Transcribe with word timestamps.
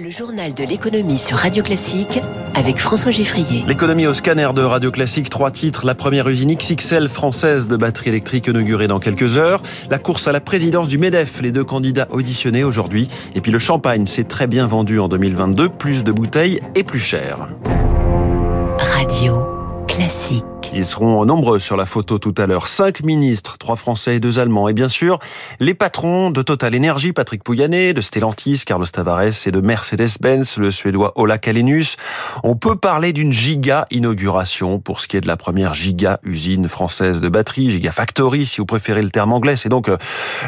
Le 0.00 0.10
journal 0.10 0.54
de 0.54 0.62
l'économie 0.62 1.18
sur 1.18 1.38
Radio 1.38 1.64
Classique 1.64 2.20
avec 2.54 2.78
François 2.78 3.10
Giffrier. 3.10 3.64
L'économie 3.66 4.06
au 4.06 4.14
scanner 4.14 4.48
de 4.54 4.62
Radio 4.62 4.92
Classique, 4.92 5.28
trois 5.28 5.50
titres. 5.50 5.84
La 5.84 5.96
première 5.96 6.28
usine 6.28 6.54
XXL 6.54 7.08
française 7.08 7.66
de 7.66 7.76
batterie 7.76 8.10
électrique 8.10 8.46
inaugurée 8.46 8.86
dans 8.86 9.00
quelques 9.00 9.36
heures. 9.38 9.60
La 9.90 9.98
course 9.98 10.28
à 10.28 10.32
la 10.32 10.40
présidence 10.40 10.86
du 10.86 10.98
MEDEF, 10.98 11.40
les 11.40 11.50
deux 11.50 11.64
candidats 11.64 12.06
auditionnés 12.10 12.62
aujourd'hui. 12.62 13.08
Et 13.34 13.40
puis 13.40 13.50
le 13.50 13.58
champagne 13.58 14.06
s'est 14.06 14.22
très 14.22 14.46
bien 14.46 14.68
vendu 14.68 15.00
en 15.00 15.08
2022, 15.08 15.68
plus 15.68 16.04
de 16.04 16.12
bouteilles 16.12 16.60
et 16.76 16.84
plus 16.84 17.00
cher. 17.00 17.48
Radio 18.78 19.48
Classique. 19.88 20.44
Ils 20.74 20.84
seront 20.84 21.24
nombreux 21.24 21.58
sur 21.58 21.76
la 21.76 21.86
photo 21.86 22.18
tout 22.18 22.34
à 22.36 22.46
l'heure. 22.46 22.66
Cinq 22.66 23.02
ministres, 23.02 23.56
trois 23.58 23.76
Français 23.76 24.16
et 24.16 24.20
deux 24.20 24.38
Allemands. 24.38 24.68
Et 24.68 24.74
bien 24.74 24.88
sûr, 24.88 25.18
les 25.60 25.72
patrons 25.72 26.30
de 26.30 26.42
Total 26.42 26.76
Energy, 26.76 27.12
Patrick 27.12 27.42
Pouyanné, 27.42 27.94
de 27.94 28.00
Stellantis, 28.00 28.62
Carlos 28.66 28.86
Tavares 28.86 29.46
et 29.46 29.50
de 29.50 29.60
Mercedes-Benz, 29.60 30.58
le 30.58 30.70
Suédois 30.70 31.12
Ola 31.16 31.38
Kalenius. 31.38 31.96
On 32.42 32.54
peut 32.54 32.76
parler 32.76 33.12
d'une 33.12 33.32
giga 33.32 33.86
inauguration 33.90 34.78
pour 34.78 35.00
ce 35.00 35.08
qui 35.08 35.16
est 35.16 35.20
de 35.22 35.26
la 35.26 35.36
première 35.36 35.72
giga 35.72 36.20
usine 36.22 36.68
française 36.68 37.20
de 37.20 37.28
batterie, 37.28 37.70
giga 37.70 37.90
factory 37.90 38.46
si 38.46 38.58
vous 38.58 38.66
préférez 38.66 39.02
le 39.02 39.10
terme 39.10 39.32
anglais. 39.32 39.56
C'est 39.56 39.70
donc 39.70 39.88
euh, 39.88 39.96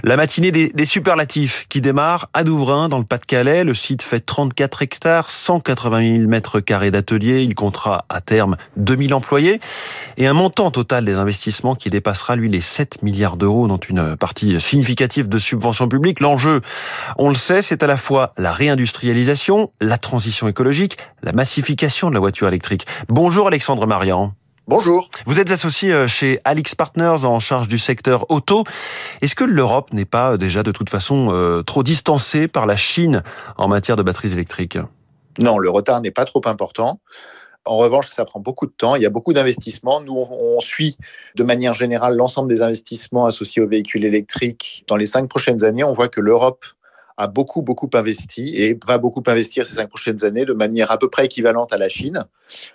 la 0.05 0.17
matinée 0.17 0.53
des, 0.53 0.85
superlatifs 0.85 1.67
qui 1.69 1.81
démarre 1.81 2.29
à 2.35 2.45
Douvrin 2.45 2.89
dans 2.89 2.99
le 2.99 3.05
Pas-de-Calais. 3.05 3.65
Le 3.65 3.75
site 3.75 4.03
fait 4.03 4.21
34 4.21 4.83
hectares, 4.83 5.31
180 5.31 6.17
000 6.17 6.29
mètres 6.29 6.61
carrés 6.61 6.91
d'atelier. 6.91 7.43
Il 7.43 7.55
comptera 7.55 8.05
à 8.09 8.21
terme 8.21 8.57
2000 8.77 9.15
employés 9.15 9.61
et 10.17 10.27
un 10.27 10.33
montant 10.33 10.71
total 10.71 11.05
des 11.05 11.15
investissements 11.15 11.75
qui 11.75 11.91
dépassera 11.91 12.37
lui 12.37 12.49
les 12.49 12.61
7 12.61 13.03
milliards 13.03 13.37
d'euros, 13.37 13.69
dont 13.69 13.79
une 13.79 14.17
partie 14.17 14.61
significative 14.61 15.29
de 15.29 15.39
subventions 15.39 15.89
publiques. 15.89 16.21
L'enjeu, 16.21 16.61
on 17.19 17.29
le 17.29 17.35
sait, 17.35 17.63
c'est 17.63 17.83
à 17.83 17.87
la 17.87 17.97
fois 17.97 18.33
la 18.37 18.53
réindustrialisation, 18.53 19.73
la 19.81 19.99
transition 19.99 20.49
écologique, 20.49 20.97
la 21.23 21.33
massification 21.33 22.09
de 22.09 22.15
la 22.15 22.21
voiture 22.21 22.49
électrique. 22.49 22.87
Bonjour 23.09 23.47
Alexandre 23.47 23.87
Marian. 23.87 24.35
Bonjour. 24.71 25.09
Vous 25.27 25.41
êtes 25.41 25.51
associé 25.51 25.93
euh, 25.93 26.07
chez 26.07 26.39
Alix 26.45 26.77
Partners 26.77 27.25
en 27.25 27.41
charge 27.41 27.67
du 27.67 27.77
secteur 27.77 28.31
auto. 28.31 28.63
Est-ce 29.21 29.35
que 29.35 29.43
l'Europe 29.43 29.93
n'est 29.93 30.05
pas 30.05 30.37
déjà 30.37 30.63
de 30.63 30.71
toute 30.71 30.91
façon 30.91 31.31
euh, 31.33 31.63
trop 31.65 31.83
distancée 31.83 32.47
par 32.47 32.67
la 32.67 32.77
Chine 32.77 33.25
en 33.57 33.67
matière 33.67 33.97
de 33.97 34.05
batteries 34.05 34.33
électriques? 34.33 34.79
Non, 35.41 35.59
le 35.59 35.71
retard 35.71 36.01
n'est 36.01 36.13
pas 36.13 36.25
trop 36.25 36.43
important. 36.45 37.01
En 37.67 37.77
revanche, 37.77 38.09
ça 38.09 38.25
prend 38.25 38.41
beaucoup 38.41 38.67
de 38.67 38.73
temps. 38.73 38.97
Il 38.97 39.03
y 39.03 39.07
a 39.07 39.11
beaucoup 39.11 39.33
d'investissements. 39.33 40.01
Nous, 40.01 40.15
on 40.15 40.61
suit 40.61 40.97
de 41.37 41.43
manière 41.43 41.75
générale 41.75 42.17
l'ensemble 42.17 42.49
des 42.49 42.63
investissements 42.63 43.27
associés 43.27 43.61
aux 43.61 43.69
véhicules 43.69 44.05
électriques. 44.05 44.85
Dans 44.89 44.97
les 44.97 45.07
cinq 45.07 45.29
prochaines 45.29 45.63
années, 45.65 45.85
on 45.85 45.93
voit 45.93 46.09
que 46.09 46.21
l'Europe 46.21 46.65
a 47.21 47.27
beaucoup, 47.27 47.61
beaucoup 47.61 47.91
investi 47.93 48.55
et 48.57 48.79
va 48.87 48.97
beaucoup 48.97 49.23
investir 49.27 49.67
ces 49.67 49.75
cinq 49.75 49.89
prochaines 49.89 50.25
années 50.25 50.47
de 50.47 50.55
manière 50.55 50.91
à 50.91 50.99
peu 50.99 51.11
près 51.11 51.27
équivalente 51.27 51.71
à 51.71 51.77
la 51.77 51.91
Chine. 51.91 52.25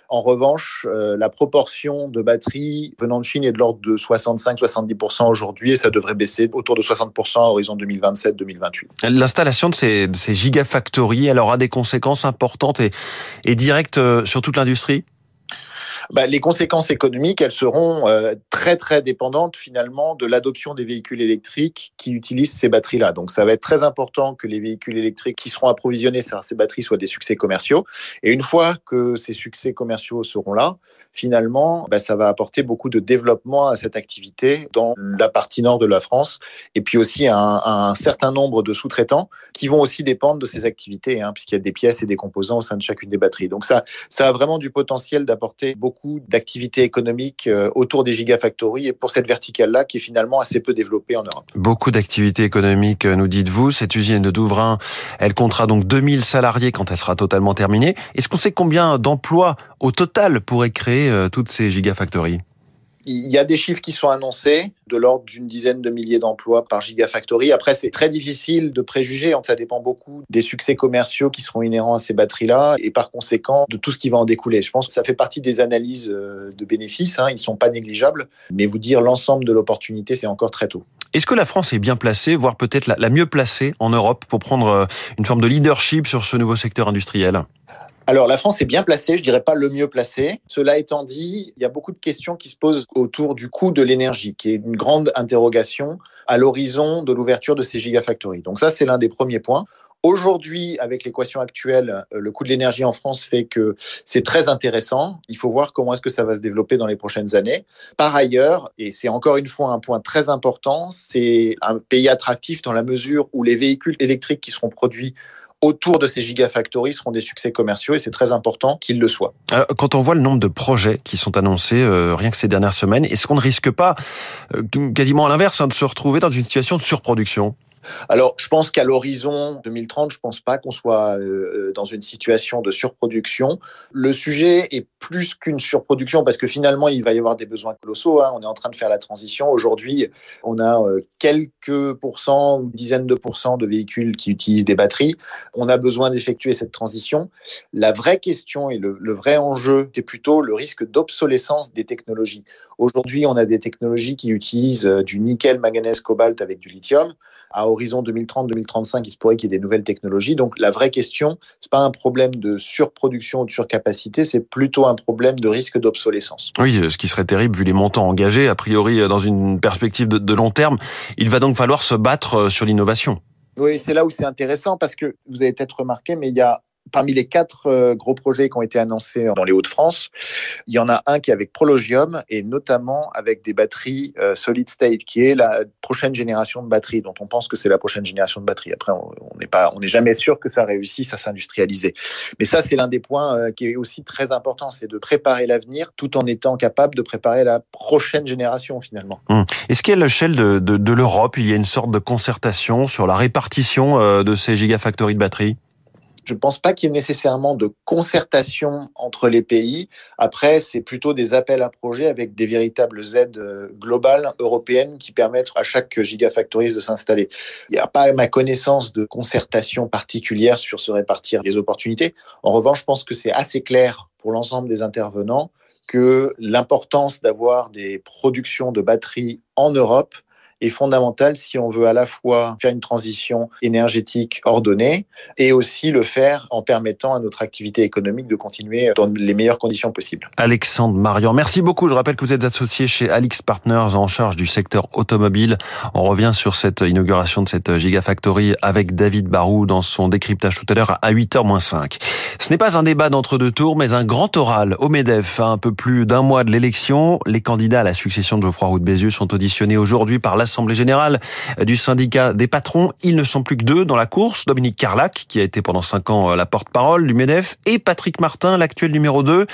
En 0.08 0.22
revanche, 0.22 0.86
euh, 0.88 1.16
la 1.16 1.28
proportion 1.28 2.08
de 2.08 2.22
batteries 2.22 2.94
venant 3.00 3.18
de 3.18 3.24
Chine 3.24 3.42
est 3.42 3.50
de 3.50 3.58
l'ordre 3.58 3.80
de 3.82 3.96
65-70% 3.96 5.28
aujourd'hui 5.28 5.72
et 5.72 5.76
ça 5.76 5.90
devrait 5.90 6.14
baisser 6.14 6.48
autour 6.52 6.76
de 6.76 6.82
60% 6.82 7.38
à 7.38 7.40
horizon 7.42 7.76
2027-2028. 7.76 9.10
L'installation 9.10 9.68
de 9.68 9.74
ces, 9.74 10.06
ces 10.14 10.36
gigafactories, 10.36 11.26
elle 11.26 11.40
aura 11.40 11.56
des 11.56 11.68
conséquences 11.68 12.24
importantes 12.24 12.78
et, 12.78 12.92
et 13.44 13.56
directes 13.56 13.98
euh, 13.98 14.24
sur 14.24 14.42
toute 14.42 14.56
l'industrie? 14.56 15.04
Bah, 16.12 16.26
les 16.26 16.40
conséquences 16.40 16.90
économiques, 16.90 17.40
elles 17.40 17.50
seront 17.50 18.08
euh, 18.08 18.34
très 18.50 18.76
très 18.76 19.02
dépendantes 19.02 19.56
finalement 19.56 20.14
de 20.14 20.26
l'adoption 20.26 20.74
des 20.74 20.84
véhicules 20.84 21.20
électriques 21.20 21.92
qui 21.96 22.12
utilisent 22.12 22.54
ces 22.54 22.68
batteries-là. 22.68 23.12
Donc 23.12 23.30
ça 23.30 23.44
va 23.44 23.52
être 23.52 23.60
très 23.60 23.82
important 23.82 24.34
que 24.34 24.46
les 24.46 24.60
véhicules 24.60 24.96
électriques 24.96 25.36
qui 25.36 25.50
seront 25.50 25.68
approvisionnés 25.68 26.22
par 26.30 26.44
ces 26.44 26.54
batteries 26.54 26.82
soient 26.82 26.96
des 26.96 27.06
succès 27.06 27.36
commerciaux. 27.36 27.84
Et 28.22 28.32
une 28.32 28.42
fois 28.42 28.76
que 28.86 29.16
ces 29.16 29.34
succès 29.34 29.72
commerciaux 29.72 30.22
seront 30.24 30.54
là, 30.54 30.76
finalement, 31.12 31.86
bah, 31.90 31.98
ça 31.98 32.14
va 32.14 32.28
apporter 32.28 32.62
beaucoup 32.62 32.88
de 32.88 33.00
développement 33.00 33.68
à 33.68 33.76
cette 33.76 33.96
activité 33.96 34.68
dans 34.72 34.94
la 34.96 35.28
partie 35.28 35.62
nord 35.62 35.78
de 35.78 35.86
la 35.86 36.00
France 36.00 36.38
et 36.74 36.82
puis 36.82 36.98
aussi 36.98 37.26
un, 37.26 37.36
un 37.64 37.94
certain 37.94 38.32
nombre 38.32 38.62
de 38.62 38.72
sous-traitants 38.72 39.30
qui 39.52 39.68
vont 39.68 39.80
aussi 39.80 40.04
dépendre 40.04 40.38
de 40.38 40.46
ces 40.46 40.66
activités, 40.66 41.22
hein, 41.22 41.32
puisqu'il 41.32 41.54
y 41.54 41.56
a 41.56 41.60
des 41.60 41.72
pièces 41.72 42.02
et 42.02 42.06
des 42.06 42.16
composants 42.16 42.58
au 42.58 42.62
sein 42.62 42.76
de 42.76 42.82
chacune 42.82 43.08
des 43.08 43.16
batteries. 43.16 43.48
Donc 43.48 43.64
ça, 43.64 43.84
ça 44.10 44.28
a 44.28 44.32
vraiment 44.32 44.58
du 44.58 44.70
potentiel 44.70 45.24
d'apporter 45.24 45.74
beaucoup 45.74 45.95
beaucoup 45.96 46.20
d'activités 46.28 46.82
économiques 46.82 47.46
euh, 47.46 47.70
autour 47.74 48.04
des 48.04 48.12
gigafactories 48.12 48.88
et 48.88 48.92
pour 48.92 49.10
cette 49.10 49.26
verticale-là 49.26 49.84
qui 49.84 49.96
est 49.96 50.00
finalement 50.00 50.40
assez 50.40 50.60
peu 50.60 50.74
développée 50.74 51.16
en 51.16 51.22
Europe. 51.22 51.46
Beaucoup 51.54 51.90
d'activités 51.90 52.44
économiques, 52.44 53.04
euh, 53.04 53.16
nous 53.16 53.28
dites-vous. 53.28 53.70
Cette 53.70 53.94
usine 53.94 54.22
de 54.22 54.30
Douvrin, 54.30 54.78
elle 55.18 55.34
comptera 55.34 55.66
donc 55.66 55.84
2000 55.84 56.24
salariés 56.24 56.72
quand 56.72 56.90
elle 56.90 56.98
sera 56.98 57.16
totalement 57.16 57.54
terminée. 57.54 57.94
Est-ce 58.14 58.28
qu'on 58.28 58.36
sait 58.36 58.52
combien 58.52 58.98
d'emplois 58.98 59.56
au 59.80 59.90
total 59.90 60.40
pourraient 60.40 60.70
créer 60.70 61.10
euh, 61.10 61.28
toutes 61.28 61.50
ces 61.50 61.70
gigafactories? 61.70 62.40
Il 63.06 63.30
y 63.30 63.38
a 63.38 63.44
des 63.44 63.56
chiffres 63.56 63.80
qui 63.80 63.92
sont 63.92 64.08
annoncés, 64.08 64.72
de 64.88 64.96
l'ordre 64.96 65.24
d'une 65.24 65.46
dizaine 65.46 65.80
de 65.80 65.90
milliers 65.90 66.18
d'emplois 66.18 66.64
par 66.64 66.80
Gigafactory. 66.80 67.52
Après, 67.52 67.72
c'est 67.72 67.90
très 67.90 68.08
difficile 68.08 68.72
de 68.72 68.82
préjuger. 68.82 69.34
Ça 69.44 69.54
dépend 69.54 69.80
beaucoup 69.80 70.24
des 70.28 70.42
succès 70.42 70.74
commerciaux 70.74 71.30
qui 71.30 71.40
seront 71.40 71.62
inhérents 71.62 71.94
à 71.94 71.98
ces 72.00 72.14
batteries-là 72.14 72.74
et 72.78 72.90
par 72.90 73.12
conséquent 73.12 73.66
de 73.68 73.76
tout 73.76 73.92
ce 73.92 73.98
qui 73.98 74.10
va 74.10 74.18
en 74.18 74.24
découler. 74.24 74.60
Je 74.60 74.72
pense 74.72 74.88
que 74.88 74.92
ça 74.92 75.04
fait 75.04 75.14
partie 75.14 75.40
des 75.40 75.60
analyses 75.60 76.10
euh, 76.10 76.52
de 76.56 76.64
bénéfices. 76.64 77.20
Hein. 77.20 77.28
Ils 77.30 77.34
ne 77.34 77.38
sont 77.38 77.56
pas 77.56 77.70
négligeables. 77.70 78.28
Mais 78.50 78.66
vous 78.66 78.78
dire 78.78 79.00
l'ensemble 79.00 79.44
de 79.44 79.52
l'opportunité, 79.52 80.16
c'est 80.16 80.26
encore 80.26 80.50
très 80.50 80.66
tôt. 80.66 80.84
Est-ce 81.14 81.26
que 81.26 81.34
la 81.34 81.46
France 81.46 81.72
est 81.72 81.78
bien 81.78 81.96
placée, 81.96 82.34
voire 82.34 82.56
peut-être 82.56 82.92
la 82.98 83.10
mieux 83.10 83.26
placée 83.26 83.72
en 83.78 83.90
Europe 83.90 84.24
pour 84.26 84.40
prendre 84.40 84.66
euh, 84.66 84.84
une 85.18 85.24
forme 85.24 85.40
de 85.40 85.46
leadership 85.46 86.08
sur 86.08 86.24
ce 86.24 86.36
nouveau 86.36 86.56
secteur 86.56 86.88
industriel? 86.88 87.44
Alors 88.06 88.26
la 88.26 88.36
France 88.36 88.62
est 88.62 88.66
bien 88.66 88.82
placée, 88.82 89.18
je 89.18 89.22
dirais 89.22 89.42
pas 89.42 89.54
le 89.54 89.68
mieux 89.68 89.88
placé. 89.88 90.40
Cela 90.46 90.78
étant 90.78 91.02
dit, 91.02 91.52
il 91.56 91.62
y 91.62 91.66
a 91.66 91.68
beaucoup 91.68 91.92
de 91.92 91.98
questions 91.98 92.36
qui 92.36 92.48
se 92.48 92.56
posent 92.56 92.86
autour 92.94 93.34
du 93.34 93.48
coût 93.48 93.72
de 93.72 93.82
l'énergie, 93.82 94.34
qui 94.34 94.50
est 94.50 94.56
une 94.56 94.76
grande 94.76 95.10
interrogation 95.16 95.98
à 96.26 96.38
l'horizon 96.38 97.02
de 97.02 97.12
l'ouverture 97.12 97.54
de 97.54 97.62
ces 97.62 97.80
gigafactories. 97.80 98.42
Donc 98.42 98.58
ça, 98.58 98.68
c'est 98.68 98.84
l'un 98.84 98.98
des 98.98 99.08
premiers 99.08 99.40
points. 99.40 99.64
Aujourd'hui, 100.02 100.78
avec 100.78 101.02
l'équation 101.02 101.40
actuelle, 101.40 102.04
euh, 102.12 102.20
le 102.20 102.30
coût 102.30 102.44
de 102.44 102.50
l'énergie 102.50 102.84
en 102.84 102.92
France 102.92 103.24
fait 103.24 103.44
que 103.44 103.74
c'est 104.04 104.24
très 104.24 104.48
intéressant. 104.48 105.20
Il 105.28 105.36
faut 105.36 105.50
voir 105.50 105.72
comment 105.72 105.94
est-ce 105.94 106.02
que 106.02 106.10
ça 106.10 106.22
va 106.22 106.34
se 106.34 106.40
développer 106.40 106.76
dans 106.76 106.86
les 106.86 106.94
prochaines 106.94 107.34
années. 107.34 107.64
Par 107.96 108.14
ailleurs, 108.14 108.70
et 108.78 108.92
c'est 108.92 109.08
encore 109.08 109.36
une 109.36 109.48
fois 109.48 109.70
un 109.72 109.80
point 109.80 109.98
très 109.98 110.28
important, 110.28 110.90
c'est 110.92 111.56
un 111.60 111.78
pays 111.78 112.08
attractif 112.08 112.62
dans 112.62 112.72
la 112.72 112.84
mesure 112.84 113.28
où 113.32 113.42
les 113.42 113.56
véhicules 113.56 113.96
électriques 113.98 114.40
qui 114.40 114.52
seront 114.52 114.68
produits 114.68 115.14
autour 115.62 115.98
de 115.98 116.06
ces 116.06 116.22
gigafactories 116.22 116.92
seront 116.92 117.10
des 117.10 117.20
succès 117.20 117.52
commerciaux 117.52 117.94
et 117.94 117.98
c'est 117.98 118.10
très 118.10 118.30
important 118.32 118.78
qu'ils 118.78 118.98
le 118.98 119.08
soient. 119.08 119.34
Alors, 119.50 119.66
quand 119.78 119.94
on 119.94 120.02
voit 120.02 120.14
le 120.14 120.20
nombre 120.20 120.38
de 120.38 120.48
projets 120.48 121.00
qui 121.02 121.16
sont 121.16 121.36
annoncés 121.36 121.82
euh, 121.82 122.14
rien 122.14 122.30
que 122.30 122.36
ces 122.36 122.48
dernières 122.48 122.74
semaines, 122.74 123.04
est-ce 123.04 123.26
qu'on 123.26 123.34
ne 123.34 123.40
risque 123.40 123.70
pas, 123.70 123.94
euh, 124.54 124.62
quasiment 124.94 125.26
à 125.26 125.28
l'inverse, 125.28 125.60
hein, 125.60 125.68
de 125.68 125.72
se 125.72 125.84
retrouver 125.84 126.20
dans 126.20 126.30
une 126.30 126.44
situation 126.44 126.76
de 126.76 126.82
surproduction? 126.82 127.54
Alors, 128.08 128.34
je 128.38 128.48
pense 128.48 128.70
qu'à 128.70 128.84
l'horizon 128.84 129.60
2030, 129.64 130.12
je 130.12 130.18
ne 130.18 130.20
pense 130.20 130.40
pas 130.40 130.58
qu'on 130.58 130.70
soit 130.70 131.18
euh, 131.18 131.72
dans 131.74 131.84
une 131.84 132.02
situation 132.02 132.62
de 132.62 132.70
surproduction. 132.70 133.58
Le 133.92 134.12
sujet 134.12 134.68
est 134.70 134.86
plus 134.98 135.34
qu'une 135.34 135.60
surproduction 135.60 136.24
parce 136.24 136.36
que 136.36 136.46
finalement, 136.46 136.88
il 136.88 137.02
va 137.02 137.12
y 137.12 137.18
avoir 137.18 137.36
des 137.36 137.46
besoins 137.46 137.74
colossaux. 137.74 138.22
Hein. 138.22 138.32
On 138.34 138.42
est 138.42 138.46
en 138.46 138.54
train 138.54 138.70
de 138.70 138.76
faire 138.76 138.88
la 138.88 138.98
transition. 138.98 139.50
Aujourd'hui, 139.50 140.08
on 140.42 140.58
a 140.58 140.80
euh, 140.82 141.00
quelques 141.18 141.94
pourcents 141.94 142.60
ou 142.60 142.70
dizaines 142.72 143.06
de 143.06 143.14
pourcents 143.14 143.56
de 143.56 143.66
véhicules 143.66 144.16
qui 144.16 144.30
utilisent 144.30 144.64
des 144.64 144.74
batteries. 144.74 145.14
On 145.54 145.68
a 145.68 145.76
besoin 145.76 146.10
d'effectuer 146.10 146.52
cette 146.52 146.72
transition. 146.72 147.30
La 147.72 147.92
vraie 147.92 148.18
question 148.18 148.70
et 148.70 148.78
le, 148.78 148.96
le 149.00 149.12
vrai 149.12 149.36
enjeu, 149.36 149.90
c'est 149.94 150.02
plutôt 150.02 150.42
le 150.42 150.54
risque 150.54 150.88
d'obsolescence 150.88 151.72
des 151.72 151.84
technologies. 151.84 152.44
Aujourd'hui, 152.78 153.26
on 153.26 153.36
a 153.36 153.46
des 153.46 153.58
technologies 153.58 154.16
qui 154.16 154.30
utilisent 154.30 154.86
euh, 154.86 155.02
du 155.02 155.18
nickel, 155.18 155.58
manganèse, 155.58 156.00
cobalt 156.00 156.40
avec 156.40 156.58
du 156.58 156.68
lithium. 156.68 157.14
À 157.50 157.68
horizon 157.68 158.02
2030-2035, 158.02 159.02
il 159.04 159.10
se 159.10 159.16
pourrait 159.16 159.36
qu'il 159.36 159.50
y 159.50 159.54
ait 159.54 159.58
des 159.58 159.62
nouvelles 159.62 159.84
technologies. 159.84 160.34
Donc 160.34 160.58
la 160.58 160.70
vraie 160.70 160.90
question, 160.90 161.38
c'est 161.60 161.70
pas 161.70 161.80
un 161.80 161.90
problème 161.90 162.34
de 162.34 162.58
surproduction 162.58 163.42
ou 163.42 163.46
de 163.46 163.50
surcapacité, 163.50 164.24
c'est 164.24 164.40
plutôt 164.40 164.86
un 164.86 164.94
problème 164.94 165.38
de 165.38 165.48
risque 165.48 165.78
d'obsolescence. 165.78 166.52
Oui, 166.58 166.90
ce 166.90 166.98
qui 166.98 167.08
serait 167.08 167.24
terrible 167.24 167.56
vu 167.56 167.64
les 167.64 167.72
montants 167.72 168.08
engagés, 168.08 168.48
a 168.48 168.54
priori 168.54 169.06
dans 169.08 169.20
une 169.20 169.60
perspective 169.60 170.08
de, 170.08 170.18
de 170.18 170.34
long 170.34 170.50
terme. 170.50 170.78
Il 171.18 171.30
va 171.30 171.40
donc 171.40 171.56
falloir 171.56 171.82
se 171.82 171.94
battre 171.94 172.34
euh, 172.34 172.48
sur 172.50 172.66
l'innovation. 172.66 173.20
Oui, 173.58 173.78
c'est 173.78 173.94
là 173.94 174.04
où 174.04 174.10
c'est 174.10 174.24
intéressant 174.24 174.76
parce 174.76 174.94
que 174.94 175.16
vous 175.28 175.42
avez 175.42 175.52
peut-être 175.52 175.76
remarqué, 175.78 176.14
mais 176.14 176.28
il 176.28 176.36
y 176.36 176.42
a 176.42 176.62
parmi 176.92 177.12
les 177.12 177.26
quatre 177.26 177.66
euh, 177.66 177.94
gros 177.94 178.14
projets 178.14 178.48
qui 178.48 178.56
ont 178.56 178.62
été 178.62 178.78
annoncés 178.78 179.28
dans 179.34 179.44
les 179.44 179.52
Hauts-de-France, 179.52 180.10
il 180.66 180.74
y 180.74 180.78
en 180.78 180.88
a 180.88 181.02
un 181.06 181.20
qui 181.20 181.30
est 181.30 181.34
avec 181.34 181.52
Prologium 181.52 182.22
et 182.28 182.42
notamment 182.42 183.10
avec 183.14 183.44
des 183.44 183.52
batteries 183.52 184.14
euh, 184.18 184.34
solid 184.34 184.68
state, 184.68 185.04
qui 185.04 185.24
est 185.24 185.34
la 185.34 185.60
prochaine 185.80 186.14
génération 186.14 186.62
de 186.62 186.68
batteries, 186.68 187.02
dont 187.02 187.14
on 187.20 187.26
pense 187.26 187.48
que 187.48 187.56
c'est 187.56 187.68
la 187.68 187.78
prochaine 187.78 188.04
génération 188.04 188.40
de 188.40 188.46
batteries. 188.46 188.72
Après, 188.72 188.92
on 188.92 189.80
n'est 189.80 189.88
jamais 189.88 190.14
sûr 190.14 190.38
que 190.38 190.48
ça 190.48 190.64
réussisse 190.64 191.12
à 191.12 191.16
s'industrialiser. 191.16 191.94
Mais 192.38 192.44
ça, 192.44 192.60
c'est 192.60 192.76
l'un 192.76 192.88
des 192.88 193.00
points 193.00 193.36
euh, 193.36 193.52
qui 193.52 193.66
est 193.66 193.76
aussi 193.76 194.04
très 194.04 194.32
important, 194.32 194.70
c'est 194.70 194.90
de 194.90 194.98
préparer 194.98 195.46
l'avenir 195.46 195.92
tout 195.96 196.16
en 196.16 196.26
étant 196.26 196.56
capable 196.56 196.94
de 196.94 197.02
préparer 197.02 197.44
la 197.44 197.60
prochaine 197.60 198.26
génération 198.26 198.80
finalement. 198.80 199.20
Hum. 199.28 199.44
Est-ce 199.68 199.82
qu'à 199.82 199.96
l'échelle 199.96 200.36
de, 200.36 200.58
de 200.58 200.92
l'Europe, 200.92 201.38
il 201.38 201.48
y 201.48 201.52
a 201.52 201.56
une 201.56 201.64
sorte 201.64 201.90
de 201.90 201.98
concertation 201.98 202.86
sur 202.86 203.06
la 203.06 203.16
répartition 203.16 204.22
de 204.22 204.36
ces 204.36 204.56
gigafactories 204.56 205.14
de 205.14 205.18
batteries? 205.18 205.56
Je 206.26 206.34
ne 206.34 206.38
pense 206.38 206.58
pas 206.58 206.72
qu'il 206.72 206.88
y 206.88 206.90
ait 206.90 206.92
nécessairement 206.92 207.54
de 207.54 207.70
concertation 207.84 208.88
entre 208.96 209.28
les 209.28 209.42
pays. 209.42 209.88
Après, 210.18 210.58
c'est 210.58 210.80
plutôt 210.80 211.14
des 211.14 211.34
appels 211.34 211.62
à 211.62 211.70
projets 211.70 212.06
avec 212.06 212.34
des 212.34 212.46
véritables 212.46 213.02
aides 213.14 213.38
euh, 213.38 213.68
globales 213.78 214.32
européennes 214.40 214.98
qui 214.98 215.12
permettent 215.12 215.50
à 215.54 215.62
chaque 215.62 216.00
gigafactory 216.02 216.74
de 216.74 216.80
s'installer. 216.80 217.28
Il 217.70 217.74
n'y 217.74 217.78
a 217.78 217.86
pas, 217.86 218.02
à 218.02 218.12
ma 218.12 218.26
connaissance, 218.26 218.92
de 218.92 219.04
concertation 219.04 219.86
particulière 219.86 220.58
sur 220.58 220.80
se 220.80 220.90
répartir 220.90 221.42
les 221.44 221.56
opportunités. 221.56 222.14
En 222.42 222.50
revanche, 222.50 222.80
je 222.80 222.84
pense 222.84 223.04
que 223.04 223.14
c'est 223.14 223.32
assez 223.32 223.60
clair 223.60 224.10
pour 224.18 224.32
l'ensemble 224.32 224.68
des 224.68 224.82
intervenants 224.82 225.52
que 225.86 226.34
l'importance 226.38 227.20
d'avoir 227.20 227.70
des 227.70 228.00
productions 228.00 228.72
de 228.72 228.80
batteries 228.80 229.40
en 229.54 229.70
Europe 229.70 230.16
est 230.60 230.68
fondamentale 230.68 231.36
si 231.36 231.58
on 231.58 231.68
veut 231.68 231.86
à 231.86 231.92
la 231.92 232.06
fois 232.06 232.56
faire 232.60 232.72
une 232.72 232.80
transition 232.80 233.50
énergétique 233.62 234.40
ordonnée 234.44 235.06
et 235.38 235.52
aussi 235.52 235.90
le 235.90 236.02
faire 236.02 236.46
en 236.50 236.62
permettant 236.62 237.14
à 237.14 237.20
notre 237.20 237.42
activité 237.42 237.82
économique 237.82 238.26
de 238.26 238.36
continuer 238.36 238.92
dans 238.96 239.06
les 239.06 239.34
meilleures 239.34 239.58
conditions 239.58 239.92
possibles. 239.92 240.28
Alexandre 240.36 240.98
Marian, 240.98 241.32
merci 241.32 241.62
beaucoup. 241.62 241.88
Je 241.88 241.94
rappelle 241.94 242.16
que 242.16 242.24
vous 242.24 242.32
êtes 242.32 242.44
associé 242.44 242.86
chez 242.86 243.10
Alix 243.10 243.42
Partners 243.42 243.94
en 243.94 244.08
charge 244.08 244.36
du 244.36 244.46
secteur 244.46 244.86
automobile. 244.94 245.58
On 245.94 246.02
revient 246.04 246.32
sur 246.32 246.54
cette 246.54 246.80
inauguration 246.80 247.42
de 247.42 247.48
cette 247.48 247.76
Gigafactory 247.78 248.54
avec 248.62 248.94
David 248.94 249.28
Barou 249.28 249.66
dans 249.66 249.82
son 249.82 250.08
décryptage 250.08 250.56
tout 250.56 250.66
à 250.68 250.74
l'heure 250.74 250.98
à 251.02 251.12
8h-5. 251.12 251.98
Ce 252.38 252.50
n'est 252.50 252.58
pas 252.58 252.78
un 252.78 252.82
débat 252.82 253.08
d'entre-deux 253.08 253.50
tours, 253.50 253.76
mais 253.76 253.92
un 253.92 254.04
grand 254.04 254.36
oral 254.36 254.76
au 254.78 254.88
MEDEF. 254.88 255.40
À 255.40 255.46
un 255.46 255.58
peu 255.58 255.72
plus 255.72 256.06
d'un 256.06 256.22
mois 256.22 256.44
de 256.44 256.50
l'élection, 256.50 257.18
les 257.26 257.40
candidats 257.40 257.80
à 257.80 257.84
la 257.84 257.94
succession 257.94 258.38
de 258.38 258.42
Geoffroy 258.42 258.68
Roux 258.68 258.78
de 258.78 258.84
Bézieux 258.84 259.10
sont 259.10 259.32
auditionnés 259.34 259.76
aujourd'hui 259.76 260.18
par 260.18 260.36
la 260.36 260.45
l'Assemblée 260.46 260.76
générale 260.76 261.20
du 261.60 261.76
syndicat 261.76 262.32
des 262.32 262.46
patrons. 262.46 262.92
Ils 263.02 263.16
ne 263.16 263.24
sont 263.24 263.42
plus 263.42 263.56
que 263.56 263.64
deux 263.64 263.84
dans 263.84 263.96
la 263.96 264.06
course. 264.06 264.44
Dominique 264.46 264.76
Carlac, 264.76 265.26
qui 265.28 265.40
a 265.40 265.42
été 265.42 265.60
pendant 265.60 265.82
cinq 265.82 266.08
ans 266.08 266.36
la 266.36 266.46
porte-parole 266.46 267.06
du 267.06 267.14
MEDEF, 267.14 267.56
et 267.66 267.80
Patrick 267.80 268.20
Martin, 268.20 268.56
l'actuel 268.56 268.92
numéro 268.92 269.24
2. 269.24 269.46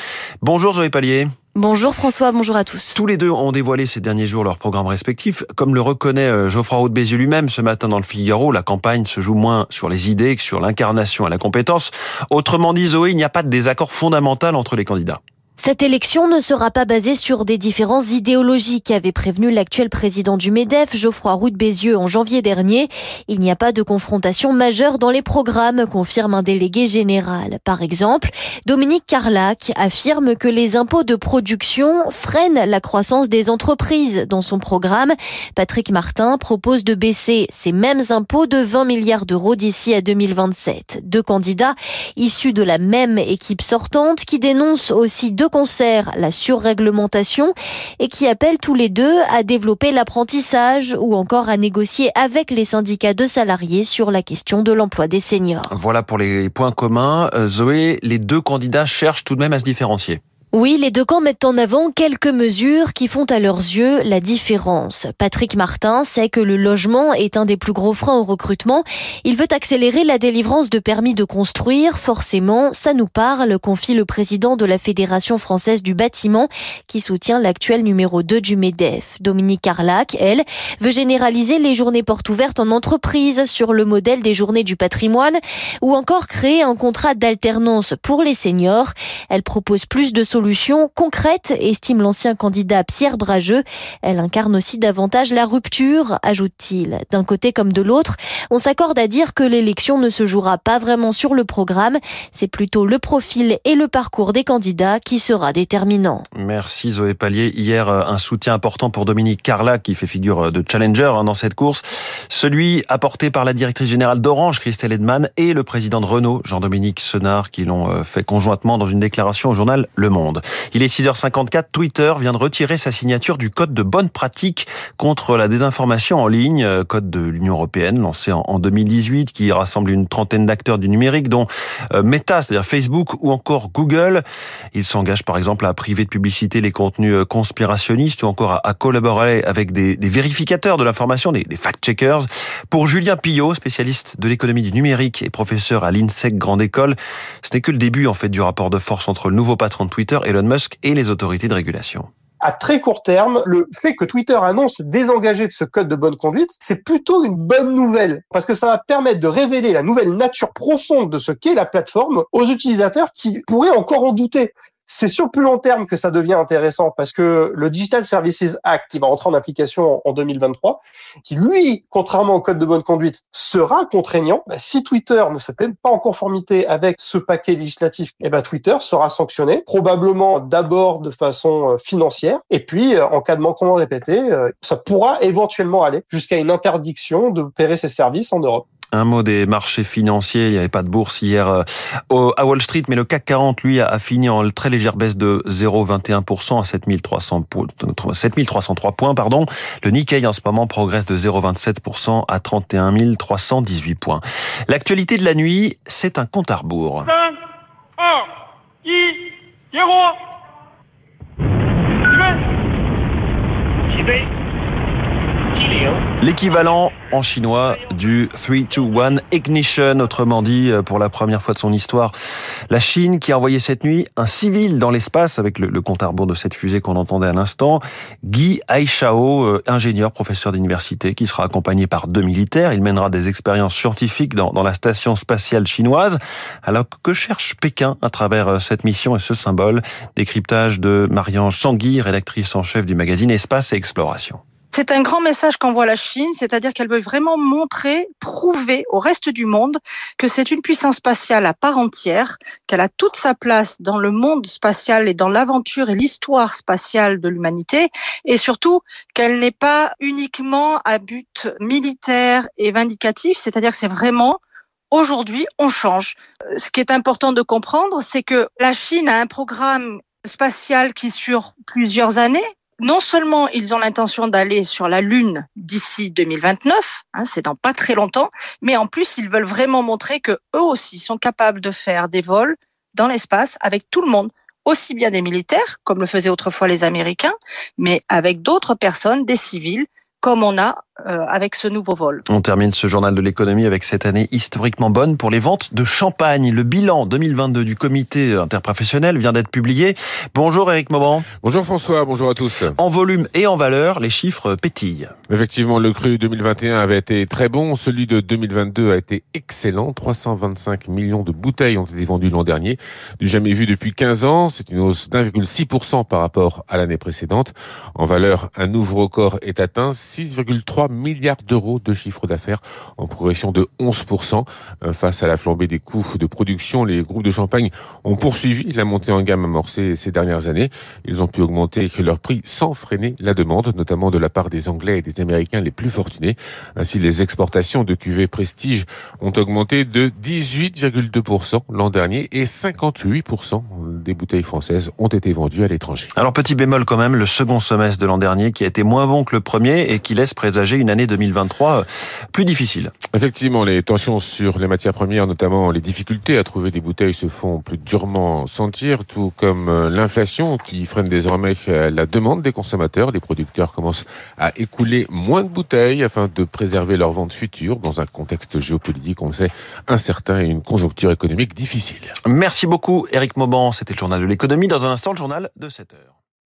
Bonjour 0.42 0.74
Zoé 0.74 0.90
Pallier. 0.90 1.28
Bonjour 1.54 1.94
François, 1.94 2.32
bonjour 2.32 2.56
à 2.56 2.64
tous. 2.64 2.94
Tous 2.94 3.06
les 3.06 3.18
deux 3.18 3.30
ont 3.30 3.52
dévoilé 3.52 3.84
ces 3.84 4.00
derniers 4.00 4.26
jours 4.26 4.42
leurs 4.42 4.56
programmes 4.56 4.86
respectifs. 4.86 5.44
Comme 5.54 5.74
le 5.74 5.82
reconnaît 5.82 6.22
euh, 6.22 6.48
Geoffroy 6.48 6.78
Roux 6.78 6.88
de 6.88 6.94
Bézieux 6.94 7.18
lui-même 7.18 7.50
ce 7.50 7.60
matin 7.60 7.88
dans 7.88 7.98
le 7.98 8.04
Figaro, 8.04 8.52
la 8.52 8.62
campagne 8.62 9.04
se 9.04 9.20
joue 9.20 9.34
moins 9.34 9.66
sur 9.68 9.90
les 9.90 10.10
idées 10.10 10.36
que 10.36 10.42
sur 10.42 10.60
l'incarnation 10.60 11.26
et 11.26 11.30
la 11.30 11.36
compétence. 11.38 11.90
Autrement 12.30 12.72
dit, 12.72 12.88
Zoé, 12.88 13.10
il 13.10 13.16
n'y 13.16 13.24
a 13.24 13.28
pas 13.28 13.42
de 13.42 13.48
désaccord 13.48 13.92
fondamental 13.92 14.54
entre 14.54 14.76
les 14.76 14.86
candidats. 14.86 15.20
Cette 15.56 15.84
élection 15.84 16.26
ne 16.26 16.40
sera 16.40 16.72
pas 16.72 16.86
basée 16.86 17.14
sur 17.14 17.44
des 17.44 17.56
différences 17.56 18.10
idéologiques, 18.10 18.90
avait 18.90 19.12
prévenu 19.12 19.52
l'actuel 19.52 19.90
président 19.90 20.36
du 20.36 20.50
MEDEF, 20.50 20.96
Geoffroy 20.96 21.32
Roux 21.34 21.50
de 21.50 21.56
Bézieux, 21.56 21.96
en 21.96 22.08
janvier 22.08 22.42
dernier. 22.42 22.88
Il 23.28 23.38
n'y 23.38 23.50
a 23.50 23.54
pas 23.54 23.70
de 23.70 23.82
confrontation 23.82 24.52
majeure 24.52 24.98
dans 24.98 25.10
les 25.10 25.22
programmes, 25.22 25.86
confirme 25.86 26.34
un 26.34 26.42
délégué 26.42 26.88
général. 26.88 27.60
Par 27.62 27.82
exemple, 27.82 28.30
Dominique 28.66 29.04
Carlac 29.06 29.70
affirme 29.76 30.34
que 30.34 30.48
les 30.48 30.74
impôts 30.74 31.04
de 31.04 31.14
production 31.14 32.10
freinent 32.10 32.64
la 32.66 32.80
croissance 32.80 33.28
des 33.28 33.48
entreprises. 33.48 34.26
Dans 34.28 34.42
son 34.42 34.58
programme, 34.58 35.12
Patrick 35.54 35.92
Martin 35.92 36.38
propose 36.38 36.82
de 36.82 36.94
baisser 36.96 37.46
ces 37.50 37.70
mêmes 37.70 38.02
impôts 38.10 38.46
de 38.46 38.58
20 38.58 38.84
milliards 38.84 39.26
d'euros 39.26 39.54
d'ici 39.54 39.94
à 39.94 40.00
2027. 40.00 41.02
Deux 41.04 41.22
candidats 41.22 41.76
issus 42.16 42.52
de 42.52 42.64
la 42.64 42.78
même 42.78 43.18
équipe 43.18 43.62
sortante 43.62 44.24
qui 44.24 44.40
dénoncent 44.40 44.90
aussi 44.90 45.30
concert 45.48 46.12
la 46.16 46.30
surréglementation 46.30 47.54
et 47.98 48.08
qui 48.08 48.26
appellent 48.26 48.58
tous 48.58 48.74
les 48.74 48.88
deux 48.88 49.20
à 49.30 49.42
développer 49.42 49.92
l'apprentissage 49.92 50.96
ou 50.98 51.14
encore 51.14 51.48
à 51.48 51.56
négocier 51.56 52.10
avec 52.14 52.50
les 52.50 52.64
syndicats 52.64 53.14
de 53.14 53.26
salariés 53.26 53.84
sur 53.84 54.10
la 54.10 54.22
question 54.22 54.62
de 54.62 54.72
l'emploi 54.72 55.08
des 55.08 55.20
seniors. 55.20 55.68
Voilà 55.70 56.02
pour 56.02 56.18
les 56.18 56.50
points 56.50 56.72
communs. 56.72 57.30
Euh, 57.34 57.48
Zoé, 57.48 57.98
les 58.02 58.18
deux 58.18 58.40
candidats 58.40 58.86
cherchent 58.86 59.24
tout 59.24 59.34
de 59.34 59.40
même 59.40 59.52
à 59.52 59.58
se 59.58 59.64
différencier. 59.64 60.20
Oui, 60.54 60.76
les 60.78 60.90
deux 60.90 61.06
camps 61.06 61.22
mettent 61.22 61.46
en 61.46 61.56
avant 61.56 61.90
quelques 61.90 62.26
mesures 62.26 62.92
qui 62.92 63.08
font 63.08 63.24
à 63.24 63.38
leurs 63.38 63.56
yeux 63.56 64.02
la 64.02 64.20
différence. 64.20 65.06
Patrick 65.16 65.56
Martin 65.56 66.04
sait 66.04 66.28
que 66.28 66.40
le 66.40 66.58
logement 66.58 67.14
est 67.14 67.38
un 67.38 67.46
des 67.46 67.56
plus 67.56 67.72
gros 67.72 67.94
freins 67.94 68.18
au 68.18 68.22
recrutement. 68.22 68.84
Il 69.24 69.36
veut 69.36 69.46
accélérer 69.50 70.04
la 70.04 70.18
délivrance 70.18 70.68
de 70.68 70.78
permis 70.78 71.14
de 71.14 71.24
construire. 71.24 71.98
Forcément, 71.98 72.70
ça 72.72 72.92
nous 72.92 73.06
parle, 73.06 73.58
confie 73.58 73.94
le 73.94 74.04
président 74.04 74.56
de 74.56 74.66
la 74.66 74.76
Fédération 74.76 75.38
française 75.38 75.82
du 75.82 75.94
bâtiment 75.94 76.48
qui 76.86 77.00
soutient 77.00 77.40
l'actuel 77.40 77.82
numéro 77.82 78.22
2 78.22 78.42
du 78.42 78.56
MEDEF. 78.56 79.16
Dominique 79.22 79.62
Carlac, 79.62 80.18
elle, 80.20 80.44
veut 80.80 80.90
généraliser 80.90 81.60
les 81.60 81.74
journées 81.74 82.02
portes 82.02 82.28
ouvertes 82.28 82.60
en 82.60 82.70
entreprise 82.72 83.46
sur 83.46 83.72
le 83.72 83.86
modèle 83.86 84.20
des 84.20 84.34
journées 84.34 84.64
du 84.64 84.76
patrimoine 84.76 85.38
ou 85.80 85.94
encore 85.94 86.26
créer 86.26 86.60
un 86.60 86.76
contrat 86.76 87.14
d'alternance 87.14 87.94
pour 88.02 88.22
les 88.22 88.34
seniors. 88.34 88.92
Elle 89.30 89.42
propose 89.42 89.86
plus 89.86 90.12
de 90.12 90.22
solutions 90.22 90.41
concrète, 90.94 91.52
estime 91.58 92.02
l'ancien 92.02 92.34
candidat 92.34 92.84
Pierre 92.84 93.16
Brageux. 93.16 93.62
Elle 94.02 94.18
incarne 94.18 94.56
aussi 94.56 94.78
davantage 94.78 95.32
la 95.32 95.46
rupture, 95.46 96.18
ajoute-t-il. 96.22 96.98
D'un 97.10 97.24
côté 97.24 97.52
comme 97.52 97.72
de 97.72 97.82
l'autre, 97.82 98.16
on 98.50 98.58
s'accorde 98.58 98.98
à 98.98 99.06
dire 99.06 99.34
que 99.34 99.42
l'élection 99.42 99.98
ne 99.98 100.10
se 100.10 100.26
jouera 100.26 100.58
pas 100.58 100.78
vraiment 100.78 101.12
sur 101.12 101.34
le 101.34 101.44
programme. 101.44 101.98
C'est 102.30 102.48
plutôt 102.48 102.86
le 102.86 102.98
profil 102.98 103.58
et 103.64 103.74
le 103.74 103.88
parcours 103.88 104.32
des 104.32 104.44
candidats 104.44 105.00
qui 105.00 105.18
sera 105.18 105.52
déterminant. 105.52 106.22
Merci 106.36 106.92
Zoé 106.92 107.14
Pallier. 107.14 107.52
Hier, 107.54 107.88
un 107.88 108.18
soutien 108.18 108.54
important 108.54 108.90
pour 108.90 109.04
Dominique 109.04 109.42
Carla 109.42 109.78
qui 109.78 109.94
fait 109.94 110.06
figure 110.06 110.52
de 110.52 110.64
challenger 110.66 111.12
hein, 111.16 111.24
dans 111.24 111.34
cette 111.34 111.54
course. 111.54 111.82
Celui 112.28 112.84
apporté 112.88 113.30
par 113.30 113.44
la 113.44 113.52
directrice 113.52 113.88
générale 113.88 114.20
d'Orange, 114.20 114.60
Christelle 114.60 114.92
Edman, 114.92 115.28
et 115.36 115.52
le 115.52 115.64
président 115.64 116.00
de 116.00 116.06
Renault, 116.06 116.42
Jean-Dominique 116.44 117.00
Senard, 117.00 117.50
qui 117.50 117.64
l'ont 117.64 117.90
euh, 117.90 118.02
fait 118.04 118.24
conjointement 118.24 118.78
dans 118.78 118.86
une 118.86 119.00
déclaration 119.00 119.50
au 119.50 119.54
journal 119.54 119.88
Le 119.94 120.10
Monde. 120.10 120.31
Il 120.74 120.82
est 120.82 120.86
6h54, 120.86 121.64
Twitter 121.72 122.12
vient 122.20 122.32
de 122.32 122.38
retirer 122.38 122.76
sa 122.76 122.92
signature 122.92 123.38
du 123.38 123.50
code 123.50 123.74
de 123.74 123.82
bonne 123.82 124.10
pratique 124.10 124.66
contre 124.96 125.36
la 125.36 125.48
désinformation 125.48 126.20
en 126.20 126.28
ligne, 126.28 126.64
euh, 126.64 126.84
code 126.84 127.10
de 127.10 127.20
l'Union 127.20 127.54
européenne 127.54 128.00
lancé 128.00 128.32
en 128.32 128.58
2018 128.58 129.32
qui 129.32 129.52
rassemble 129.52 129.90
une 129.90 130.06
trentaine 130.06 130.46
d'acteurs 130.46 130.78
du 130.78 130.88
numérique 130.88 131.28
dont 131.28 131.46
euh, 131.92 132.02
Meta, 132.02 132.42
c'est-à-dire 132.42 132.64
Facebook 132.64 133.14
ou 133.22 133.30
encore 133.32 133.70
Google. 133.70 134.22
Il 134.74 134.84
s'engage 134.84 135.24
par 135.24 135.38
exemple 135.38 135.66
à 135.66 135.74
priver 135.74 136.04
de 136.04 136.08
publicité 136.08 136.60
les 136.60 136.72
contenus 136.72 137.14
euh, 137.14 137.24
conspirationnistes 137.24 138.22
ou 138.22 138.26
encore 138.26 138.60
à, 138.64 138.74
collaborer 138.74 139.42
avec 139.44 139.72
des, 139.72 139.96
vérificateurs 140.00 140.76
de 140.76 140.84
l'information, 140.84 141.32
des, 141.32 141.44
fact-checkers. 141.56 142.26
Pour 142.70 142.86
Julien 142.86 143.16
Pillot, 143.16 143.54
spécialiste 143.54 144.18
de 144.18 144.28
l'économie 144.28 144.62
du 144.62 144.72
numérique 144.72 145.22
et 145.22 145.30
professeur 145.30 145.84
à 145.84 145.90
l'INSEC 145.90 146.36
Grande 146.36 146.62
École, 146.62 146.96
ce 147.42 147.50
n'est 147.54 147.60
que 147.60 147.70
le 147.70 147.78
début 147.78 148.06
en 148.06 148.14
fait 148.14 148.28
du 148.28 148.40
rapport 148.40 148.70
de 148.70 148.78
force 148.78 149.08
entre 149.08 149.28
le 149.28 149.36
nouveau 149.36 149.56
patron 149.56 149.84
de 149.84 149.90
Twitter 149.90 150.18
Elon 150.24 150.42
Musk 150.42 150.78
et 150.82 150.94
les 150.94 151.10
autorités 151.10 151.48
de 151.48 151.54
régulation 151.54 152.08
à 152.42 152.50
très 152.50 152.80
court 152.80 153.02
terme, 153.04 153.40
le 153.46 153.68
fait 153.72 153.94
que 153.94 154.04
Twitter 154.04 154.36
annonce 154.42 154.80
désengager 154.80 155.46
de 155.46 155.52
ce 155.52 155.64
code 155.64 155.86
de 155.86 155.94
bonne 155.94 156.16
conduite, 156.16 156.50
c'est 156.58 156.82
plutôt 156.82 157.24
une 157.24 157.36
bonne 157.36 157.72
nouvelle 157.72 158.24
parce 158.32 158.46
que 158.46 158.54
ça 158.54 158.66
va 158.66 158.78
permettre 158.78 159.20
de 159.20 159.28
révéler 159.28 159.72
la 159.72 159.84
nouvelle 159.84 160.16
nature 160.16 160.52
profonde 160.52 161.10
de 161.10 161.18
ce 161.18 161.30
qu'est 161.30 161.54
la 161.54 161.66
plateforme 161.66 162.24
aux 162.32 162.44
utilisateurs 162.46 163.12
qui 163.12 163.40
pourraient 163.46 163.70
encore 163.70 164.02
en 164.02 164.12
douter. 164.12 164.52
C'est 164.94 165.08
sur 165.08 165.30
plus 165.30 165.42
long 165.42 165.56
terme 165.56 165.86
que 165.86 165.96
ça 165.96 166.10
devient 166.10 166.34
intéressant 166.34 166.90
parce 166.90 167.12
que 167.12 167.50
le 167.54 167.70
Digital 167.70 168.04
Services 168.04 168.58
Act, 168.62 168.90
qui 168.90 168.98
va 168.98 169.06
entrer 169.06 169.30
en 169.30 169.32
application 169.32 170.02
en 170.04 170.12
2023, 170.12 170.82
qui 171.24 171.34
lui, 171.34 171.86
contrairement 171.88 172.34
au 172.34 172.42
code 172.42 172.58
de 172.58 172.66
bonne 172.66 172.82
conduite, 172.82 173.22
sera 173.32 173.86
contraignant. 173.86 174.42
Bah, 174.46 174.56
si 174.58 174.82
Twitter 174.82 175.24
ne 175.32 175.38
s'est 175.38 175.54
pas 175.54 175.90
en 175.90 175.98
conformité 175.98 176.66
avec 176.66 176.96
ce 176.98 177.16
paquet 177.16 177.54
législatif, 177.54 178.12
eh 178.22 178.28
ben 178.28 178.42
Twitter 178.42 178.76
sera 178.80 179.08
sanctionné, 179.08 179.62
probablement 179.64 180.40
d'abord 180.40 180.98
de 180.98 181.10
façon 181.10 181.70
euh, 181.70 181.78
financière, 181.78 182.40
et 182.50 182.60
puis 182.60 182.94
euh, 182.94 183.06
en 183.06 183.22
cas 183.22 183.36
de 183.36 183.40
manquement 183.40 183.72
répété, 183.72 184.20
euh, 184.20 184.50
ça 184.60 184.76
pourra 184.76 185.22
éventuellement 185.22 185.84
aller 185.84 186.02
jusqu'à 186.10 186.36
une 186.36 186.50
interdiction 186.50 187.30
de 187.30 187.40
d'opérer 187.40 187.78
ses 187.78 187.88
services 187.88 188.30
en 188.34 188.40
Europe. 188.40 188.66
Un 188.94 189.04
mot 189.04 189.22
des 189.22 189.46
marchés 189.46 189.84
financiers. 189.84 190.48
Il 190.48 190.52
n'y 190.52 190.58
avait 190.58 190.68
pas 190.68 190.82
de 190.82 190.88
bourse 190.88 191.22
hier 191.22 191.48
euh, 191.48 192.30
à 192.36 192.44
Wall 192.44 192.60
Street, 192.60 192.82
mais 192.88 192.96
le 192.96 193.04
CAC 193.04 193.24
40, 193.24 193.62
lui, 193.62 193.80
a 193.80 193.98
fini 193.98 194.28
en 194.28 194.48
très 194.50 194.68
légère 194.68 194.96
baisse 194.96 195.16
de 195.16 195.42
0,21% 195.48 196.60
à 196.60 196.64
7300, 196.64 197.46
7303 198.12 198.92
points. 198.92 199.14
Pardon. 199.14 199.46
Le 199.82 199.90
Nikkei, 199.90 200.26
en 200.26 200.32
ce 200.32 200.40
moment, 200.44 200.66
progresse 200.66 201.06
de 201.06 201.16
0,27% 201.16 202.24
à 202.28 202.38
31 202.38 203.14
318 203.16 203.94
points. 203.94 204.20
L'actualité 204.68 205.16
de 205.16 205.24
la 205.24 205.34
nuit, 205.34 205.78
c'est 205.86 206.18
un 206.18 206.26
compte 206.26 206.50
à 206.50 206.56
rebours. 206.56 207.04
5, 207.06 207.12
1, 207.98 208.02
0. 209.72 209.92
L'équivalent 216.22 216.92
en 217.10 217.20
chinois 217.20 217.76
du 217.96 218.28
3-2-1 218.28 219.20
ignition, 219.32 219.98
autrement 219.98 220.42
dit, 220.42 220.70
euh, 220.70 220.80
pour 220.80 221.00
la 221.00 221.08
première 221.08 221.42
fois 221.42 221.52
de 221.52 221.58
son 221.58 221.72
histoire, 221.72 222.12
la 222.70 222.78
Chine 222.78 223.18
qui 223.18 223.32
a 223.32 223.36
envoyé 223.36 223.58
cette 223.58 223.82
nuit 223.82 224.06
un 224.16 224.26
civil 224.26 224.78
dans 224.78 224.90
l'espace 224.90 225.40
avec 225.40 225.58
le, 225.58 225.82
compte 225.82 226.02
à 226.02 226.06
rebours 226.06 226.28
de 226.28 226.34
cette 226.34 226.54
fusée 226.54 226.80
qu'on 226.80 226.94
entendait 226.94 227.26
à 227.26 227.32
l'instant, 227.32 227.80
Guy 228.24 228.60
Aishao, 228.68 229.44
euh, 229.44 229.62
ingénieur, 229.66 230.12
professeur 230.12 230.52
d'université, 230.52 231.14
qui 231.14 231.26
sera 231.26 231.44
accompagné 231.44 231.88
par 231.88 232.06
deux 232.06 232.22
militaires. 232.22 232.72
Il 232.72 232.82
mènera 232.82 233.10
des 233.10 233.28
expériences 233.28 233.74
scientifiques 233.74 234.34
dans, 234.36 234.52
la 234.62 234.74
station 234.74 235.16
spatiale 235.16 235.66
chinoise. 235.66 236.18
Alors 236.62 236.84
que 237.02 237.14
cherche 237.14 237.56
Pékin 237.56 237.96
à 238.00 238.10
travers 238.10 238.48
euh, 238.48 238.58
cette 238.60 238.84
mission 238.84 239.16
et 239.16 239.20
ce 239.20 239.34
symbole? 239.34 239.82
Décryptage 240.14 240.78
de 240.78 241.08
Marianne 241.10 241.50
Sangui, 241.50 242.00
rédactrice 242.00 242.54
en 242.54 242.62
chef 242.62 242.86
du 242.86 242.94
magazine 242.94 243.30
Espace 243.32 243.72
et 243.72 243.76
Exploration. 243.76 244.38
C'est 244.74 244.90
un 244.90 245.02
grand 245.02 245.20
message 245.20 245.58
qu'envoie 245.58 245.84
la 245.84 245.96
Chine, 245.96 246.32
c'est-à-dire 246.32 246.72
qu'elle 246.72 246.88
veut 246.88 247.00
vraiment 247.00 247.36
montrer, 247.36 248.08
prouver 248.20 248.84
au 248.88 249.00
reste 249.00 249.28
du 249.28 249.44
monde 249.44 249.76
que 250.16 250.28
c'est 250.28 250.50
une 250.50 250.62
puissance 250.62 250.96
spatiale 250.96 251.44
à 251.44 251.52
part 251.52 251.76
entière, 251.76 252.38
qu'elle 252.66 252.80
a 252.80 252.88
toute 252.88 253.16
sa 253.16 253.34
place 253.34 253.76
dans 253.82 253.98
le 253.98 254.10
monde 254.10 254.46
spatial 254.46 255.08
et 255.08 255.14
dans 255.14 255.28
l'aventure 255.28 255.90
et 255.90 255.94
l'histoire 255.94 256.54
spatiale 256.54 257.20
de 257.20 257.28
l'humanité, 257.28 257.90
et 258.24 258.38
surtout 258.38 258.80
qu'elle 259.12 259.40
n'est 259.40 259.50
pas 259.50 259.92
uniquement 260.00 260.78
à 260.86 260.96
but 260.96 261.48
militaire 261.60 262.48
et 262.56 262.72
vindicatif, 262.72 263.36
c'est-à-dire 263.36 263.72
que 263.72 263.76
c'est 263.76 263.88
vraiment 263.88 264.38
aujourd'hui, 264.90 265.46
on 265.58 265.68
change. 265.68 266.16
Ce 266.56 266.70
qui 266.70 266.80
est 266.80 266.90
important 266.90 267.34
de 267.34 267.42
comprendre, 267.42 268.00
c'est 268.00 268.22
que 268.22 268.48
la 268.58 268.72
Chine 268.72 269.10
a 269.10 269.20
un 269.20 269.26
programme 269.26 270.00
spatial 270.24 270.94
qui 270.94 271.10
sur 271.10 271.52
plusieurs 271.66 272.16
années 272.16 272.40
non 272.82 272.98
seulement 272.98 273.48
ils 273.48 273.72
ont 273.74 273.78
l'intention 273.78 274.26
d'aller 274.26 274.64
sur 274.64 274.88
la 274.88 275.00
Lune 275.00 275.46
d'ici 275.54 276.10
2029, 276.10 277.04
hein, 277.14 277.24
c'est 277.24 277.44
dans 277.44 277.54
pas 277.54 277.72
très 277.72 277.94
longtemps, 277.94 278.30
mais 278.60 278.76
en 278.76 278.88
plus 278.88 279.16
ils 279.18 279.30
veulent 279.30 279.46
vraiment 279.46 279.82
montrer 279.82 280.20
que 280.20 280.32
eux 280.54 280.60
aussi 280.60 280.98
sont 280.98 281.16
capables 281.16 281.60
de 281.60 281.70
faire 281.70 282.08
des 282.08 282.22
vols 282.22 282.56
dans 282.94 283.06
l'espace 283.06 283.56
avec 283.60 283.88
tout 283.88 284.02
le 284.02 284.10
monde, 284.10 284.32
aussi 284.64 284.94
bien 284.94 285.10
des 285.10 285.22
militaires, 285.22 285.78
comme 285.84 286.00
le 286.00 286.06
faisaient 286.06 286.28
autrefois 286.28 286.66
les 286.66 286.82
Américains, 286.82 287.34
mais 287.78 288.02
avec 288.08 288.42
d'autres 288.42 288.74
personnes, 288.74 289.24
des 289.24 289.36
civils, 289.36 289.86
comme 290.20 290.42
on 290.42 290.58
a 290.58 290.82
avec 290.96 291.54
ce 291.54 291.68
nouveau 291.68 291.94
vol. 291.94 292.22
On 292.28 292.40
termine 292.40 292.72
ce 292.72 292.86
journal 292.86 293.14
de 293.14 293.20
l'économie 293.20 293.64
avec 293.64 293.82
cette 293.82 294.04
année 294.04 294.28
historiquement 294.30 294.90
bonne 294.90 295.16
pour 295.16 295.30
les 295.30 295.38
ventes 295.38 295.72
de 295.72 295.84
champagne. 295.84 296.52
Le 296.52 296.62
bilan 296.62 297.06
2022 297.06 297.64
du 297.64 297.76
comité 297.76 298.34
interprofessionnel 298.34 299.16
vient 299.18 299.32
d'être 299.32 299.48
publié. 299.48 299.94
Bonjour 300.34 300.70
Eric 300.70 300.90
Mauban. 300.90 301.22
Bonjour 301.42 301.64
François, 301.64 302.04
bonjour 302.04 302.28
à 302.28 302.34
tous. 302.34 302.64
En 302.76 302.90
volume 302.90 303.26
et 303.34 303.46
en 303.46 303.56
valeur, 303.56 304.00
les 304.00 304.10
chiffres 304.10 304.54
pétillent. 304.54 305.08
Effectivement, 305.30 305.78
le 305.78 305.92
cru 305.92 306.18
2021 306.18 306.78
avait 306.78 306.98
été 306.98 307.26
très 307.26 307.48
bon, 307.48 307.74
celui 307.74 308.06
de 308.06 308.20
2022 308.20 308.92
a 308.92 308.96
été 308.96 309.24
excellent. 309.32 309.92
325 309.92 310.88
millions 310.88 311.22
de 311.22 311.32
bouteilles 311.32 311.78
ont 311.78 311.84
été 311.84 312.04
vendues 312.04 312.28
l'an 312.28 312.44
dernier, 312.44 312.76
du 313.18 313.28
jamais 313.28 313.52
vu 313.52 313.66
depuis 313.66 313.94
15 313.94 314.24
ans. 314.24 314.48
C'est 314.50 314.68
une 314.70 314.80
hausse 314.80 315.08
d'1,6% 315.08 316.04
par 316.04 316.20
rapport 316.20 316.64
à 316.68 316.76
l'année 316.76 316.98
précédente. 316.98 317.54
En 317.94 318.04
valeur, 318.04 318.50
un 318.56 318.66
nouveau 318.66 318.96
record 318.96 319.38
est 319.42 319.58
atteint, 319.58 319.90
6,3 319.90 320.81
milliards 320.88 321.36
d'euros 321.46 321.80
de 321.84 321.92
chiffre 321.92 322.26
d'affaires 322.26 322.60
en 322.96 323.06
progression 323.06 323.52
de 323.52 323.68
11%. 323.80 324.44
Euh, 324.84 324.92
face 324.92 325.22
à 325.22 325.26
la 325.26 325.36
flambée 325.36 325.66
des 325.66 325.78
coûts 325.78 326.04
de 326.18 326.26
production, 326.26 326.84
les 326.84 327.02
groupes 327.02 327.22
de 327.22 327.30
champagne 327.30 327.70
ont 328.04 328.16
poursuivi 328.16 328.72
la 328.72 328.84
montée 328.84 329.12
en 329.12 329.22
gamme 329.22 329.44
amorcée 329.44 329.96
ces 329.96 330.10
dernières 330.10 330.48
années. 330.48 330.70
Ils 331.04 331.22
ont 331.22 331.26
pu 331.26 331.40
augmenter 331.40 331.90
leur 331.98 332.18
prix 332.18 332.40
sans 332.44 332.74
freiner 332.74 333.14
la 333.18 333.34
demande, 333.34 333.72
notamment 333.76 334.10
de 334.10 334.18
la 334.18 334.28
part 334.28 334.50
des 334.50 334.68
Anglais 334.68 334.98
et 334.98 335.02
des 335.02 335.20
Américains 335.20 335.60
les 335.60 335.70
plus 335.70 335.90
fortunés. 335.90 336.36
Ainsi, 336.76 336.98
les 336.98 337.22
exportations 337.22 337.84
de 337.84 337.94
cuvées 337.94 338.26
Prestige 338.26 338.86
ont 339.20 339.32
augmenté 339.36 339.84
de 339.84 340.10
18,2% 340.22 341.62
l'an 341.70 341.90
dernier 341.90 342.28
et 342.32 342.44
58% 342.44 343.62
des 344.02 344.14
bouteilles 344.14 344.42
françaises 344.42 344.90
ont 344.98 345.08
été 345.08 345.32
vendues 345.32 345.64
à 345.64 345.68
l'étranger. 345.68 346.08
Alors 346.16 346.32
petit 346.32 346.54
bémol 346.54 346.84
quand 346.84 346.96
même, 346.96 347.14
le 347.14 347.26
second 347.26 347.60
semestre 347.60 348.00
de 348.00 348.06
l'an 348.06 348.18
dernier 348.18 348.52
qui 348.52 348.64
a 348.64 348.66
été 348.66 348.82
moins 348.82 349.06
bon 349.06 349.24
que 349.24 349.34
le 349.36 349.40
premier 349.40 349.92
et 349.92 349.98
qui 349.98 350.14
laisse 350.14 350.34
présager 350.34 350.71
une 350.76 350.90
année 350.90 351.06
2023 351.06 351.70
euh, 351.70 351.84
plus 352.32 352.44
difficile. 352.44 352.90
Effectivement, 353.14 353.64
les 353.64 353.82
tensions 353.82 354.18
sur 354.18 354.58
les 354.58 354.66
matières 354.66 354.94
premières, 354.94 355.26
notamment 355.26 355.70
les 355.70 355.80
difficultés 355.80 356.38
à 356.38 356.44
trouver 356.44 356.70
des 356.70 356.80
bouteilles, 356.80 357.14
se 357.14 357.28
font 357.28 357.60
plus 357.60 357.78
durement 357.78 358.46
sentir, 358.46 359.04
tout 359.04 359.32
comme 359.36 359.68
euh, 359.68 359.90
l'inflation 359.90 360.58
qui 360.58 360.86
freine 360.86 361.08
désormais 361.08 361.54
euh, 361.68 361.90
la 361.90 362.06
demande 362.06 362.42
des 362.42 362.52
consommateurs. 362.52 363.10
Les 363.10 363.20
producteurs 363.20 363.72
commencent 363.72 364.04
à 364.38 364.52
écouler 364.56 365.06
moins 365.10 365.42
de 365.42 365.48
bouteilles 365.48 366.04
afin 366.04 366.28
de 366.34 366.44
préserver 366.44 366.96
leur 366.96 367.12
vente 367.12 367.32
future 367.32 367.76
dans 367.76 368.00
un 368.00 368.06
contexte 368.06 368.58
géopolitique, 368.58 369.22
on 369.22 369.26
le 369.26 369.32
sait, 369.32 369.50
incertain 369.88 370.40
et 370.40 370.46
une 370.46 370.62
conjoncture 370.62 371.10
économique 371.10 371.54
difficile. 371.54 372.02
Merci 372.26 372.66
beaucoup, 372.66 373.06
Eric 373.12 373.36
Mauban. 373.36 373.72
C'était 373.72 373.94
le 373.94 373.98
journal 373.98 374.20
de 374.20 374.26
l'économie. 374.26 374.68
Dans 374.68 374.86
un 374.86 374.90
instant, 374.90 375.12
le 375.12 375.18
journal 375.18 375.50
de 375.56 375.68
7 375.68 375.94
heures. 375.94 376.21